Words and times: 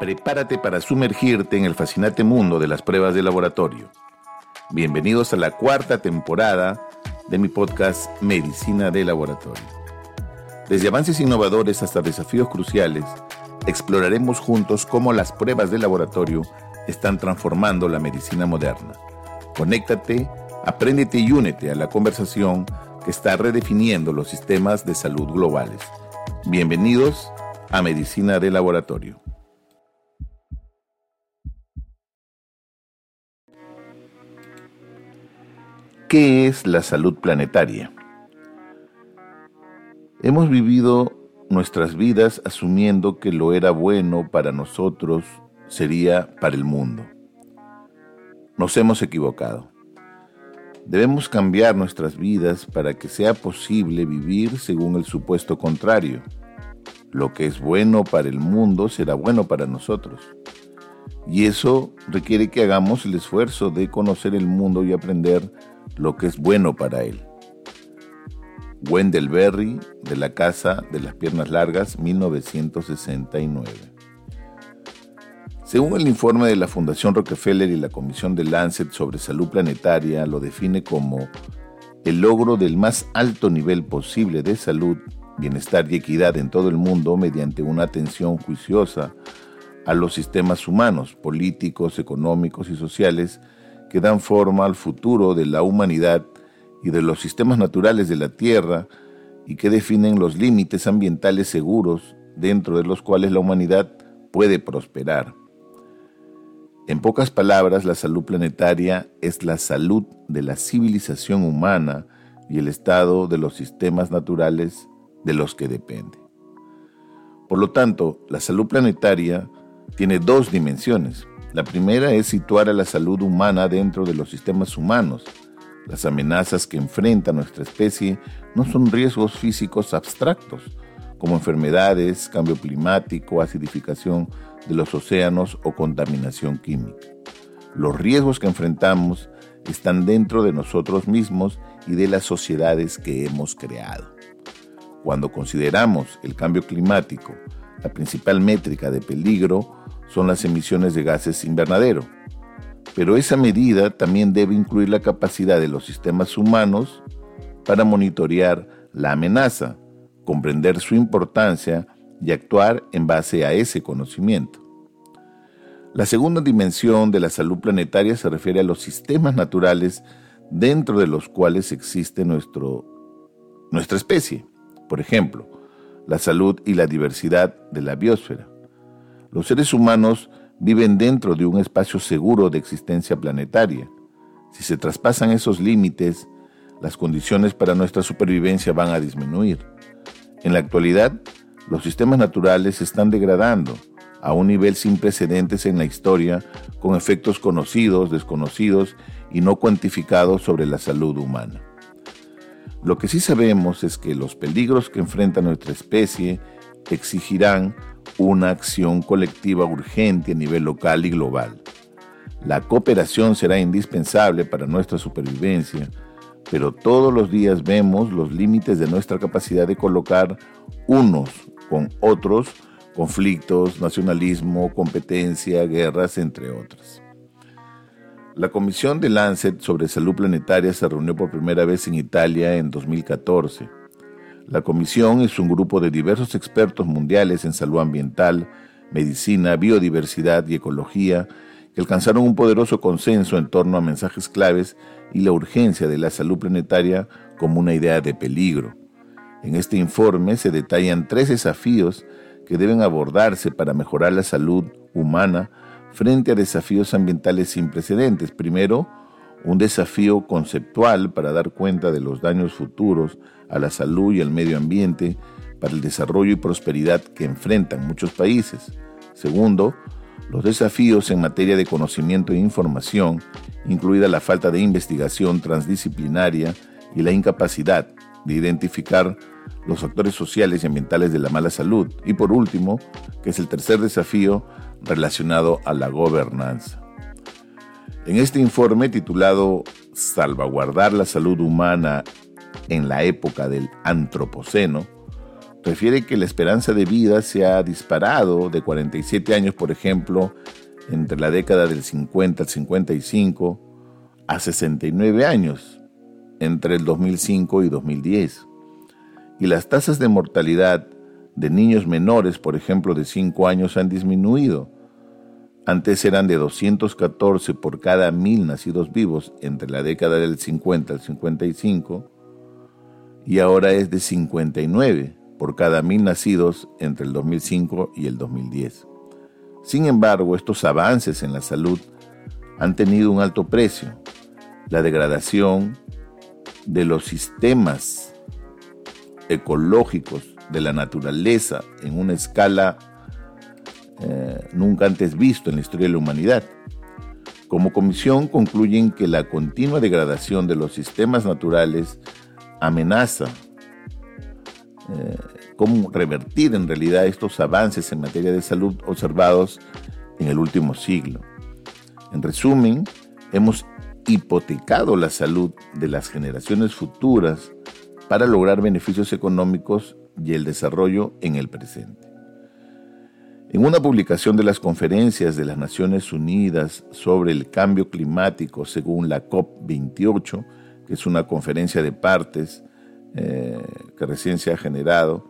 Prepárate 0.00 0.58
para 0.58 0.80
sumergirte 0.80 1.56
en 1.56 1.64
el 1.64 1.74
fascinante 1.74 2.24
mundo 2.24 2.58
de 2.58 2.68
las 2.68 2.82
pruebas 2.82 3.14
de 3.14 3.22
laboratorio. 3.22 3.90
Bienvenidos 4.70 5.32
a 5.32 5.36
la 5.36 5.52
cuarta 5.52 5.98
temporada 5.98 6.88
de 7.28 7.38
mi 7.38 7.48
podcast 7.48 8.10
Medicina 8.20 8.90
de 8.90 9.04
Laboratorio. 9.04 9.62
Desde 10.68 10.88
avances 10.88 11.20
innovadores 11.20 11.82
hasta 11.82 12.02
desafíos 12.02 12.48
cruciales, 12.48 13.04
exploraremos 13.66 14.40
juntos 14.40 14.84
cómo 14.84 15.12
las 15.12 15.32
pruebas 15.32 15.70
de 15.70 15.78
laboratorio 15.78 16.42
están 16.86 17.18
transformando 17.18 17.88
la 17.88 17.98
medicina 17.98 18.46
moderna. 18.46 18.94
Conéctate, 19.56 20.28
apréndete 20.64 21.18
y 21.18 21.32
únete 21.32 21.70
a 21.70 21.74
la 21.74 21.88
conversación 21.88 22.66
que 23.04 23.10
está 23.10 23.36
redefiniendo 23.36 24.12
los 24.12 24.28
sistemas 24.28 24.84
de 24.84 24.94
salud 24.94 25.28
globales. 25.28 25.80
Bienvenidos 26.46 27.30
a 27.38 27.43
Medicina 27.82 28.38
de 28.40 28.50
Laboratorio. 28.50 29.20
¿Qué 36.08 36.46
es 36.46 36.66
la 36.66 36.82
salud 36.82 37.14
planetaria? 37.20 37.92
Hemos 40.22 40.48
vivido 40.48 41.12
nuestras 41.50 41.96
vidas 41.96 42.40
asumiendo 42.44 43.18
que 43.18 43.32
lo 43.32 43.52
era 43.52 43.70
bueno 43.72 44.30
para 44.30 44.52
nosotros 44.52 45.24
sería 45.66 46.34
para 46.40 46.54
el 46.54 46.64
mundo. 46.64 47.04
Nos 48.56 48.76
hemos 48.76 49.02
equivocado. 49.02 49.70
Debemos 50.86 51.28
cambiar 51.28 51.74
nuestras 51.74 52.16
vidas 52.16 52.66
para 52.66 52.94
que 52.94 53.08
sea 53.08 53.34
posible 53.34 54.04
vivir 54.04 54.58
según 54.58 54.96
el 54.96 55.04
supuesto 55.04 55.58
contrario. 55.58 56.22
Lo 57.14 57.32
que 57.32 57.46
es 57.46 57.60
bueno 57.60 58.02
para 58.02 58.28
el 58.28 58.40
mundo 58.40 58.88
será 58.88 59.14
bueno 59.14 59.46
para 59.46 59.68
nosotros. 59.68 60.20
Y 61.28 61.44
eso 61.44 61.94
requiere 62.08 62.50
que 62.50 62.64
hagamos 62.64 63.06
el 63.06 63.14
esfuerzo 63.14 63.70
de 63.70 63.88
conocer 63.88 64.34
el 64.34 64.48
mundo 64.48 64.82
y 64.82 64.92
aprender 64.92 65.48
lo 65.94 66.16
que 66.16 66.26
es 66.26 66.36
bueno 66.36 66.74
para 66.74 67.04
él. 67.04 67.24
Wendell 68.90 69.28
Berry, 69.28 69.78
de 70.02 70.16
la 70.16 70.34
Casa 70.34 70.82
de 70.90 70.98
las 70.98 71.14
Piernas 71.14 71.50
Largas, 71.50 72.00
1969. 72.00 73.70
Según 75.64 76.00
el 76.00 76.08
informe 76.08 76.48
de 76.48 76.56
la 76.56 76.66
Fundación 76.66 77.14
Rockefeller 77.14 77.70
y 77.70 77.76
la 77.76 77.90
Comisión 77.90 78.34
de 78.34 78.42
Lancet 78.42 78.90
sobre 78.90 79.18
Salud 79.18 79.50
Planetaria, 79.50 80.26
lo 80.26 80.40
define 80.40 80.82
como 80.82 81.28
el 82.04 82.20
logro 82.20 82.56
del 82.56 82.76
más 82.76 83.06
alto 83.14 83.50
nivel 83.50 83.84
posible 83.84 84.42
de 84.42 84.56
salud, 84.56 84.98
bienestar 85.38 85.90
y 85.90 85.96
equidad 85.96 86.36
en 86.36 86.50
todo 86.50 86.68
el 86.68 86.76
mundo 86.76 87.16
mediante 87.16 87.62
una 87.62 87.84
atención 87.84 88.36
juiciosa 88.38 89.14
a 89.86 89.94
los 89.94 90.14
sistemas 90.14 90.66
humanos, 90.66 91.14
políticos, 91.14 91.98
económicos 91.98 92.68
y 92.70 92.76
sociales 92.76 93.40
que 93.90 94.00
dan 94.00 94.20
forma 94.20 94.64
al 94.64 94.74
futuro 94.74 95.34
de 95.34 95.46
la 95.46 95.62
humanidad 95.62 96.24
y 96.82 96.90
de 96.90 97.02
los 97.02 97.20
sistemas 97.20 97.58
naturales 97.58 98.08
de 98.08 98.16
la 98.16 98.30
Tierra 98.30 98.88
y 99.46 99.56
que 99.56 99.70
definen 99.70 100.18
los 100.18 100.36
límites 100.36 100.86
ambientales 100.86 101.48
seguros 101.48 102.16
dentro 102.36 102.76
de 102.78 102.84
los 102.84 103.02
cuales 103.02 103.32
la 103.32 103.40
humanidad 103.40 103.92
puede 104.32 104.58
prosperar. 104.58 105.34
En 106.86 107.00
pocas 107.00 107.30
palabras, 107.30 107.84
la 107.84 107.94
salud 107.94 108.24
planetaria 108.24 109.08
es 109.22 109.42
la 109.42 109.56
salud 109.56 110.04
de 110.28 110.42
la 110.42 110.56
civilización 110.56 111.42
humana 111.44 112.06
y 112.50 112.58
el 112.58 112.68
estado 112.68 113.26
de 113.26 113.38
los 113.38 113.54
sistemas 113.54 114.10
naturales 114.10 114.88
de 115.24 115.34
los 115.34 115.54
que 115.54 115.68
depende. 115.68 116.18
Por 117.48 117.58
lo 117.58 117.70
tanto, 117.70 118.20
la 118.28 118.40
salud 118.40 118.66
planetaria 118.66 119.48
tiene 119.96 120.18
dos 120.18 120.50
dimensiones. 120.50 121.26
La 121.52 121.62
primera 121.62 122.12
es 122.12 122.26
situar 122.26 122.68
a 122.68 122.72
la 122.72 122.84
salud 122.84 123.22
humana 123.22 123.68
dentro 123.68 124.04
de 124.04 124.14
los 124.14 124.30
sistemas 124.30 124.76
humanos. 124.76 125.24
Las 125.86 126.04
amenazas 126.04 126.66
que 126.66 126.78
enfrenta 126.78 127.32
nuestra 127.32 127.62
especie 127.62 128.18
no 128.54 128.64
son 128.64 128.90
riesgos 128.90 129.32
físicos 129.32 129.94
abstractos, 129.94 130.62
como 131.18 131.34
enfermedades, 131.34 132.28
cambio 132.28 132.56
climático, 132.56 133.40
acidificación 133.40 134.28
de 134.66 134.74
los 134.74 134.94
océanos 134.94 135.58
o 135.62 135.72
contaminación 135.72 136.58
química. 136.58 137.06
Los 137.74 137.96
riesgos 137.96 138.38
que 138.38 138.46
enfrentamos 138.46 139.28
están 139.68 140.06
dentro 140.06 140.42
de 140.42 140.52
nosotros 140.52 141.08
mismos 141.08 141.58
y 141.86 141.92
de 141.94 142.08
las 142.08 142.24
sociedades 142.24 142.98
que 142.98 143.26
hemos 143.26 143.54
creado. 143.54 144.13
Cuando 145.04 145.30
consideramos 145.30 146.18
el 146.22 146.34
cambio 146.34 146.62
climático 146.66 147.34
la 147.82 147.92
principal 147.92 148.40
métrica 148.40 148.90
de 148.90 149.02
peligro, 149.02 149.76
son 150.08 150.26
las 150.26 150.44
emisiones 150.44 150.94
de 150.94 151.02
gases 151.02 151.44
invernadero. 151.44 152.02
Pero 152.94 153.18
esa 153.18 153.36
medida 153.36 153.90
también 153.90 154.32
debe 154.32 154.54
incluir 154.54 154.88
la 154.88 155.00
capacidad 155.00 155.60
de 155.60 155.68
los 155.68 155.84
sistemas 155.84 156.38
humanos 156.38 157.02
para 157.66 157.84
monitorear 157.84 158.88
la 158.94 159.12
amenaza, 159.12 159.76
comprender 160.24 160.80
su 160.80 160.94
importancia 160.94 161.86
y 162.22 162.32
actuar 162.32 162.82
en 162.92 163.06
base 163.06 163.44
a 163.44 163.52
ese 163.52 163.82
conocimiento. 163.82 164.60
La 165.92 166.06
segunda 166.06 166.40
dimensión 166.40 167.10
de 167.10 167.20
la 167.20 167.28
salud 167.28 167.58
planetaria 167.58 168.16
se 168.16 168.30
refiere 168.30 168.60
a 168.60 168.64
los 168.64 168.80
sistemas 168.80 169.34
naturales 169.34 170.02
dentro 170.50 170.98
de 170.98 171.06
los 171.06 171.28
cuales 171.28 171.70
existe 171.72 172.24
nuestro, 172.24 172.84
nuestra 173.70 173.98
especie. 173.98 174.46
Por 174.88 175.00
ejemplo, 175.00 175.48
la 176.06 176.18
salud 176.18 176.60
y 176.64 176.74
la 176.74 176.86
diversidad 176.86 177.54
de 177.70 177.82
la 177.82 177.94
biosfera. 177.94 178.48
Los 179.30 179.46
seres 179.46 179.72
humanos 179.72 180.30
viven 180.60 180.98
dentro 180.98 181.34
de 181.34 181.46
un 181.46 181.58
espacio 181.58 181.98
seguro 181.98 182.50
de 182.50 182.58
existencia 182.58 183.16
planetaria. 183.16 183.88
Si 184.52 184.62
se 184.62 184.76
traspasan 184.76 185.30
esos 185.30 185.60
límites, 185.60 186.28
las 186.80 186.96
condiciones 186.96 187.54
para 187.54 187.74
nuestra 187.74 188.02
supervivencia 188.02 188.72
van 188.72 188.90
a 188.90 189.00
disminuir. 189.00 189.58
En 190.42 190.52
la 190.52 190.58
actualidad, 190.58 191.20
los 191.68 191.82
sistemas 191.82 192.18
naturales 192.18 192.76
se 192.76 192.84
están 192.84 193.10
degradando 193.10 193.74
a 194.20 194.32
un 194.32 194.46
nivel 194.46 194.74
sin 194.74 194.96
precedentes 194.96 195.66
en 195.66 195.78
la 195.78 195.84
historia, 195.84 196.42
con 196.80 196.96
efectos 196.96 197.38
conocidos, 197.38 198.10
desconocidos 198.10 198.96
y 199.30 199.40
no 199.40 199.56
cuantificados 199.56 200.42
sobre 200.42 200.66
la 200.66 200.78
salud 200.78 201.16
humana. 201.18 201.60
Lo 202.84 202.98
que 202.98 203.08
sí 203.08 203.18
sabemos 203.18 203.82
es 203.82 203.96
que 203.96 204.14
los 204.14 204.36
peligros 204.36 204.90
que 204.90 205.00
enfrenta 205.00 205.40
nuestra 205.40 205.72
especie 205.72 206.38
exigirán 206.90 207.74
una 208.18 208.50
acción 208.50 209.00
colectiva 209.00 209.64
urgente 209.64 210.32
a 210.32 210.34
nivel 210.34 210.64
local 210.64 211.06
y 211.06 211.10
global. 211.10 211.62
La 212.44 212.60
cooperación 212.60 213.36
será 213.36 213.58
indispensable 213.58 214.44
para 214.44 214.66
nuestra 214.66 214.98
supervivencia, 214.98 215.88
pero 216.50 216.72
todos 216.72 217.12
los 217.12 217.30
días 217.30 217.62
vemos 217.62 218.12
los 218.12 218.30
límites 218.30 218.78
de 218.78 218.86
nuestra 218.86 219.18
capacidad 219.18 219.66
de 219.66 219.76
colocar 219.76 220.36
unos 220.86 221.30
con 221.70 221.88
otros 222.00 222.48
conflictos, 222.94 223.80
nacionalismo, 223.80 224.72
competencia, 224.74 225.64
guerras, 225.66 226.18
entre 226.18 226.50
otras. 226.50 227.03
La 228.36 228.48
Comisión 228.48 229.00
de 229.00 229.08
Lancet 229.08 229.60
sobre 229.60 229.88
Salud 229.88 230.14
Planetaria 230.14 230.72
se 230.72 230.88
reunió 230.88 231.14
por 231.14 231.30
primera 231.30 231.64
vez 231.64 231.86
en 231.88 231.94
Italia 231.94 232.56
en 232.56 232.70
2014 232.70 233.68
la 234.46 234.60
comisión 234.60 235.22
es 235.22 235.38
un 235.38 235.48
grupo 235.48 235.80
de 235.80 235.90
diversos 235.90 236.34
expertos 236.34 236.86
mundiales 236.86 237.46
en 237.46 237.54
salud 237.54 237.80
ambiental, 237.80 238.46
medicina, 238.92 239.56
biodiversidad 239.56 240.46
y 240.46 240.56
ecología 240.56 241.28
que 241.74 241.80
alcanzaron 241.80 242.24
un 242.24 242.34
poderoso 242.34 242.78
consenso 242.80 243.38
en 243.38 243.48
torno 243.48 243.78
a 243.78 243.80
mensajes 243.80 244.28
claves 244.28 244.76
y 245.14 245.20
la 245.20 245.32
urgencia 245.32 245.88
de 245.88 245.96
la 245.96 246.10
salud 246.10 246.38
planetaria 246.38 247.08
como 247.38 247.58
una 247.58 247.72
idea 247.72 248.02
de 248.02 248.14
peligro. 248.14 248.76
En 249.42 249.56
este 249.56 249.78
informe 249.78 250.36
se 250.36 250.50
detallan 250.50 251.08
tres 251.08 251.30
desafíos 251.30 252.04
que 252.46 252.58
deben 252.58 252.82
abordarse 252.82 253.50
para 253.50 253.72
mejorar 253.72 254.12
la 254.12 254.22
salud 254.22 254.64
humana 254.92 255.50
frente 255.94 256.32
a 256.32 256.34
desafíos 256.34 256.92
ambientales 256.92 257.50
sin 257.50 257.70
precedentes. 257.70 258.32
Primero, 258.32 258.88
un 259.44 259.58
desafío 259.58 260.26
conceptual 260.26 261.12
para 261.12 261.32
dar 261.32 261.52
cuenta 261.52 261.92
de 261.92 262.00
los 262.00 262.20
daños 262.20 262.52
futuros 262.52 263.16
a 263.48 263.60
la 263.60 263.70
salud 263.70 264.12
y 264.12 264.20
al 264.20 264.30
medio 264.30 264.56
ambiente 264.56 265.16
para 265.60 265.72
el 265.72 265.80
desarrollo 265.80 266.32
y 266.32 266.36
prosperidad 266.36 267.00
que 267.00 267.24
enfrentan 267.24 267.86
muchos 267.86 268.10
países. 268.10 268.72
Segundo, 269.12 269.74
los 270.30 270.42
desafíos 270.42 271.12
en 271.12 271.20
materia 271.20 271.56
de 271.56 271.64
conocimiento 271.64 272.32
e 272.32 272.38
información, 272.38 273.22
incluida 273.64 274.08
la 274.08 274.20
falta 274.20 274.50
de 274.50 274.60
investigación 274.60 275.40
transdisciplinaria 275.40 276.54
y 276.96 277.02
la 277.02 277.12
incapacidad 277.12 277.86
de 278.24 278.34
identificar 278.34 279.16
los 279.66 279.80
factores 279.80 280.14
sociales 280.14 280.64
y 280.64 280.66
ambientales 280.66 281.12
de 281.12 281.20
la 281.20 281.28
mala 281.28 281.50
salud. 281.50 281.92
Y 282.04 282.14
por 282.14 282.32
último, 282.32 282.80
que 283.22 283.30
es 283.30 283.38
el 283.38 283.46
tercer 283.46 283.78
desafío 283.78 284.44
relacionado 284.84 285.60
a 285.64 285.74
la 285.74 285.88
gobernanza. 285.88 286.80
En 288.06 288.16
este 288.16 288.38
informe 288.38 288.88
titulado 288.88 289.64
Salvaguardar 289.94 290.92
la 290.92 291.04
salud 291.04 291.40
humana 291.40 292.04
en 292.68 292.88
la 292.88 293.02
época 293.04 293.48
del 293.48 293.70
Antropoceno, 293.84 294.86
refiere 295.62 296.04
que 296.04 296.16
la 296.16 296.24
esperanza 296.24 296.72
de 296.72 296.84
vida 296.84 297.22
se 297.22 297.46
ha 297.46 297.62
disparado 297.62 298.50
de 298.50 298.62
47 298.62 299.34
años, 299.34 299.54
por 299.54 299.70
ejemplo, 299.70 300.34
entre 300.90 301.18
la 301.18 301.30
década 301.30 301.66
del 301.66 301.82
50 301.82 302.42
al 302.42 302.48
55, 302.48 303.60
a 304.26 304.38
69 304.38 305.26
años 305.26 305.80
entre 306.40 306.76
el 306.76 306.84
2005 306.84 307.62
y 307.62 307.68
2010. 307.68 308.46
Y 309.40 309.46
las 309.46 309.68
tasas 309.68 309.98
de 309.98 310.08
mortalidad 310.08 310.86
de 311.36 311.50
niños 311.50 311.86
menores, 311.86 312.38
por 312.38 312.56
ejemplo, 312.56 312.94
de 312.94 313.04
5 313.04 313.48
años 313.48 313.76
han 313.76 313.88
disminuido. 313.88 314.70
Antes 315.66 316.04
eran 316.04 316.26
de 316.26 316.36
214 316.36 317.54
por 317.54 317.80
cada 317.80 318.10
mil 318.10 318.46
nacidos 318.46 318.92
vivos 318.92 319.32
entre 319.40 319.70
la 319.70 319.82
década 319.82 320.18
del 320.18 320.38
50 320.38 320.92
al 320.92 321.00
55 321.00 322.10
y 323.24 323.38
ahora 323.38 323.72
es 323.72 323.88
de 323.88 324.00
59 324.00 325.16
por 325.38 325.56
cada 325.56 325.80
mil 325.80 326.04
nacidos 326.04 326.68
entre 326.80 327.06
el 327.06 327.14
2005 327.14 327.92
y 327.96 328.06
el 328.06 328.18
2010. 328.18 328.86
Sin 329.62 329.86
embargo, 329.86 330.36
estos 330.36 330.64
avances 330.64 331.22
en 331.22 331.32
la 331.32 331.40
salud 331.40 331.80
han 332.58 332.76
tenido 332.76 333.10
un 333.10 333.20
alto 333.20 333.48
precio, 333.48 333.98
la 334.68 334.82
degradación 334.82 335.78
de 336.66 336.84
los 336.84 337.06
sistemas 337.06 338.14
ecológicos 339.30 340.34
de 340.50 340.60
la 340.60 340.74
naturaleza 340.74 341.62
en 341.82 341.98
una 341.98 342.12
escala 342.12 342.76
eh, 344.00 344.48
nunca 344.52 344.86
antes 344.86 345.16
visto 345.16 345.50
en 345.50 345.56
la 345.56 345.62
historia 345.62 345.86
de 345.86 345.92
la 345.92 345.98
humanidad. 345.98 346.42
Como 347.48 347.72
comisión 347.72 348.26
concluyen 348.26 348.90
que 348.90 349.06
la 349.06 349.28
continua 349.28 349.80
degradación 349.80 350.46
de 350.46 350.56
los 350.56 350.72
sistemas 350.72 351.24
naturales 351.24 351.98
amenaza 352.60 353.26
eh, 354.90 355.16
cómo 355.56 355.90
revertir 355.90 356.54
en 356.54 356.68
realidad 356.68 357.06
estos 357.06 357.40
avances 357.40 357.90
en 357.92 358.00
materia 358.00 358.32
de 358.32 358.42
salud 358.42 358.76
observados 358.86 359.60
en 360.18 360.28
el 360.28 360.38
último 360.38 360.74
siglo. 360.74 361.20
En 362.12 362.22
resumen, 362.22 362.84
hemos 363.32 363.64
hipotecado 364.06 364.96
la 364.96 365.10
salud 365.10 365.52
de 365.74 365.88
las 365.88 366.08
generaciones 366.08 366.74
futuras 366.74 367.52
para 368.08 368.26
lograr 368.26 368.60
beneficios 368.60 369.12
económicos 369.12 369.96
y 370.22 370.34
el 370.34 370.44
desarrollo 370.44 371.14
en 371.20 371.36
el 371.36 371.48
presente. 371.48 372.13
En 373.54 373.64
una 373.64 373.78
publicación 373.78 374.34
de 374.36 374.42
las 374.42 374.58
conferencias 374.58 375.36
de 375.36 375.44
las 375.44 375.56
Naciones 375.56 376.12
Unidas 376.12 376.84
sobre 376.90 377.30
el 377.30 377.50
cambio 377.50 377.88
climático 377.88 378.64
según 378.64 379.08
la 379.08 379.28
COP28, 379.28 380.44
que 380.88 380.94
es 380.94 381.06
una 381.06 381.28
conferencia 381.28 381.80
de 381.80 381.92
partes 381.92 382.64
eh, 383.14 383.56
que 383.96 384.06
recién 384.06 384.38
se 384.38 384.50
ha 384.50 384.56
generado, 384.56 385.24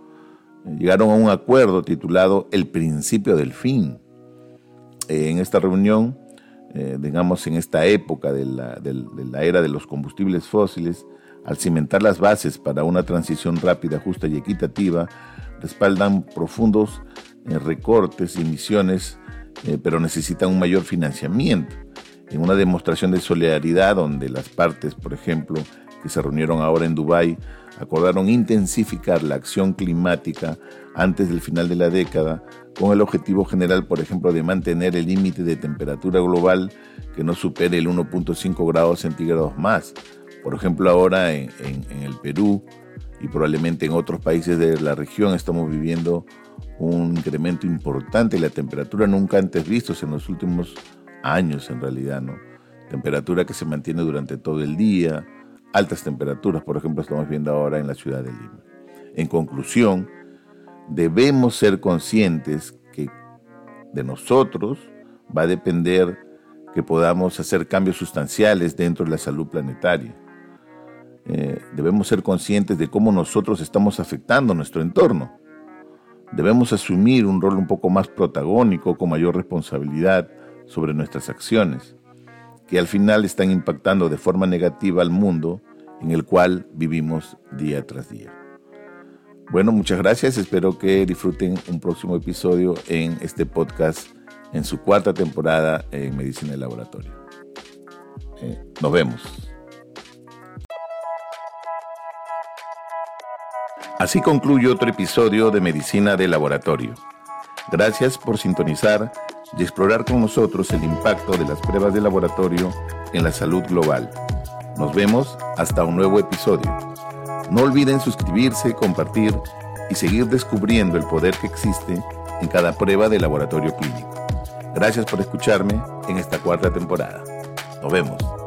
llegaron 0.64 1.10
a 1.10 1.16
un 1.16 1.28
acuerdo 1.28 1.82
titulado 1.82 2.48
El 2.50 2.66
principio 2.66 3.36
del 3.36 3.52
fin. 3.52 3.98
Eh, 5.08 5.28
en 5.28 5.36
esta 5.36 5.60
reunión, 5.60 6.18
eh, 6.72 6.96
digamos 6.98 7.46
en 7.46 7.56
esta 7.56 7.84
época 7.84 8.32
de 8.32 8.46
de 8.46 9.24
la 9.30 9.44
era 9.44 9.60
de 9.60 9.68
los 9.68 9.86
combustibles 9.86 10.46
fósiles, 10.46 11.04
al 11.44 11.58
cimentar 11.58 12.02
las 12.02 12.18
bases 12.18 12.56
para 12.56 12.84
una 12.84 13.02
transición 13.02 13.56
rápida, 13.56 14.00
justa 14.02 14.26
y 14.28 14.38
equitativa, 14.38 15.10
respaldan 15.60 16.22
profundos 16.22 17.02
recortes 17.44 18.36
y 18.36 18.42
emisiones, 18.42 19.18
pero 19.82 20.00
necesitan 20.00 20.50
un 20.50 20.58
mayor 20.58 20.82
financiamiento. 20.82 21.74
En 22.30 22.40
una 22.40 22.54
demostración 22.54 23.10
de 23.10 23.20
solidaridad 23.20 23.96
donde 23.96 24.28
las 24.28 24.48
partes, 24.48 24.94
por 24.94 25.12
ejemplo, 25.12 25.62
que 26.02 26.08
se 26.08 26.20
reunieron 26.20 26.60
ahora 26.60 26.86
en 26.86 26.94
Dubái, 26.94 27.38
acordaron 27.80 28.28
intensificar 28.28 29.22
la 29.22 29.34
acción 29.34 29.72
climática 29.72 30.58
antes 30.94 31.28
del 31.28 31.40
final 31.40 31.68
de 31.68 31.76
la 31.76 31.90
década, 31.90 32.42
con 32.78 32.92
el 32.92 33.00
objetivo 33.00 33.44
general, 33.44 33.86
por 33.86 34.00
ejemplo, 34.00 34.32
de 34.32 34.42
mantener 34.42 34.96
el 34.96 35.06
límite 35.06 35.42
de 35.42 35.56
temperatura 35.56 36.20
global 36.20 36.72
que 37.14 37.24
no 37.24 37.34
supere 37.34 37.78
el 37.78 37.88
1.5 37.88 38.66
grados 38.68 39.00
centígrados 39.00 39.56
más. 39.56 39.94
Por 40.42 40.54
ejemplo, 40.54 40.90
ahora 40.90 41.32
en, 41.32 41.50
el 42.02 42.14
Perú 42.22 42.64
y 43.24 43.28
probablemente 43.28 43.86
en 43.86 43.92
otros 43.92 44.20
países 44.20 44.58
de 44.58 44.78
la 44.78 44.94
región 44.94 45.34
estamos 45.34 45.70
viviendo 45.70 46.26
un 46.78 47.16
incremento 47.16 47.66
importante 47.66 48.36
de 48.36 48.42
la 48.42 48.50
temperatura 48.50 49.06
nunca 49.06 49.38
antes 49.38 49.66
vistos 49.66 50.02
en 50.02 50.10
los 50.10 50.28
últimos 50.28 50.74
años 51.22 51.70
en 51.70 51.80
realidad, 51.80 52.20
¿no? 52.20 52.34
Temperatura 52.90 53.46
que 53.46 53.54
se 53.54 53.64
mantiene 53.64 54.02
durante 54.02 54.36
todo 54.36 54.62
el 54.62 54.76
día, 54.76 55.26
altas 55.72 56.04
temperaturas, 56.04 56.62
por 56.62 56.76
ejemplo, 56.76 57.00
estamos 57.00 57.26
viendo 57.26 57.50
ahora 57.50 57.78
en 57.78 57.86
la 57.86 57.94
ciudad 57.94 58.22
de 58.22 58.30
Lima. 58.30 58.60
En 59.14 59.26
conclusión, 59.26 60.06
debemos 60.90 61.56
ser 61.56 61.80
conscientes 61.80 62.78
que 62.92 63.08
de 63.94 64.04
nosotros 64.04 64.78
va 65.34 65.42
a 65.42 65.46
depender 65.46 66.18
que 66.74 66.82
podamos 66.82 67.40
hacer 67.40 67.66
cambios 67.68 67.96
sustanciales 67.96 68.76
dentro 68.76 69.06
de 69.06 69.12
la 69.12 69.18
salud 69.18 69.46
planetaria. 69.46 70.14
Eh, 71.26 71.60
debemos 71.74 72.08
ser 72.08 72.22
conscientes 72.22 72.76
de 72.78 72.88
cómo 72.88 73.12
nosotros 73.12 73.60
estamos 73.60 74.00
afectando 74.00 74.54
nuestro 74.54 74.82
entorno. 74.82 75.38
Debemos 76.32 76.72
asumir 76.72 77.26
un 77.26 77.40
rol 77.40 77.56
un 77.56 77.66
poco 77.66 77.88
más 77.90 78.08
protagónico, 78.08 78.96
con 78.96 79.10
mayor 79.10 79.36
responsabilidad 79.36 80.28
sobre 80.66 80.94
nuestras 80.94 81.28
acciones 81.28 81.96
que 82.66 82.78
al 82.78 82.86
final 82.86 83.24
están 83.24 83.50
impactando 83.50 84.08
de 84.08 84.16
forma 84.16 84.46
negativa 84.46 85.02
al 85.02 85.10
mundo 85.10 85.60
en 86.00 86.10
el 86.10 86.24
cual 86.24 86.66
vivimos 86.72 87.36
día 87.52 87.86
tras 87.86 88.10
día. 88.10 88.32
Bueno, 89.50 89.72
muchas 89.72 89.98
gracias. 89.98 90.38
Espero 90.38 90.78
que 90.78 91.04
disfruten 91.06 91.58
un 91.68 91.78
próximo 91.78 92.16
episodio 92.16 92.74
en 92.88 93.18
este 93.20 93.46
podcast 93.46 94.08
en 94.52 94.64
su 94.64 94.78
cuarta 94.78 95.12
temporada 95.12 95.84
en 95.90 96.16
Medicina 96.16 96.52
de 96.52 96.58
Laboratorio. 96.58 97.12
Eh, 98.40 98.58
nos 98.80 98.92
vemos. 98.92 99.53
Así 103.98 104.20
concluye 104.20 104.68
otro 104.68 104.90
episodio 104.90 105.52
de 105.52 105.60
Medicina 105.60 106.16
de 106.16 106.26
Laboratorio. 106.26 106.94
Gracias 107.70 108.18
por 108.18 108.38
sintonizar 108.38 109.12
y 109.56 109.62
explorar 109.62 110.04
con 110.04 110.20
nosotros 110.20 110.70
el 110.72 110.82
impacto 110.82 111.36
de 111.36 111.44
las 111.44 111.60
pruebas 111.60 111.94
de 111.94 112.00
laboratorio 112.00 112.72
en 113.12 113.22
la 113.22 113.30
salud 113.30 113.62
global. 113.62 114.10
Nos 114.76 114.92
vemos 114.94 115.38
hasta 115.56 115.84
un 115.84 115.94
nuevo 115.94 116.18
episodio. 116.18 116.76
No 117.50 117.62
olviden 117.62 118.00
suscribirse, 118.00 118.74
compartir 118.74 119.32
y 119.88 119.94
seguir 119.94 120.26
descubriendo 120.26 120.98
el 120.98 121.04
poder 121.04 121.36
que 121.36 121.46
existe 121.46 122.02
en 122.40 122.48
cada 122.48 122.72
prueba 122.72 123.08
de 123.08 123.20
laboratorio 123.20 123.76
clínico. 123.76 124.12
Gracias 124.74 125.06
por 125.06 125.20
escucharme 125.20 125.80
en 126.08 126.18
esta 126.18 126.38
cuarta 126.38 126.72
temporada. 126.72 127.22
Nos 127.80 127.92
vemos. 127.92 128.43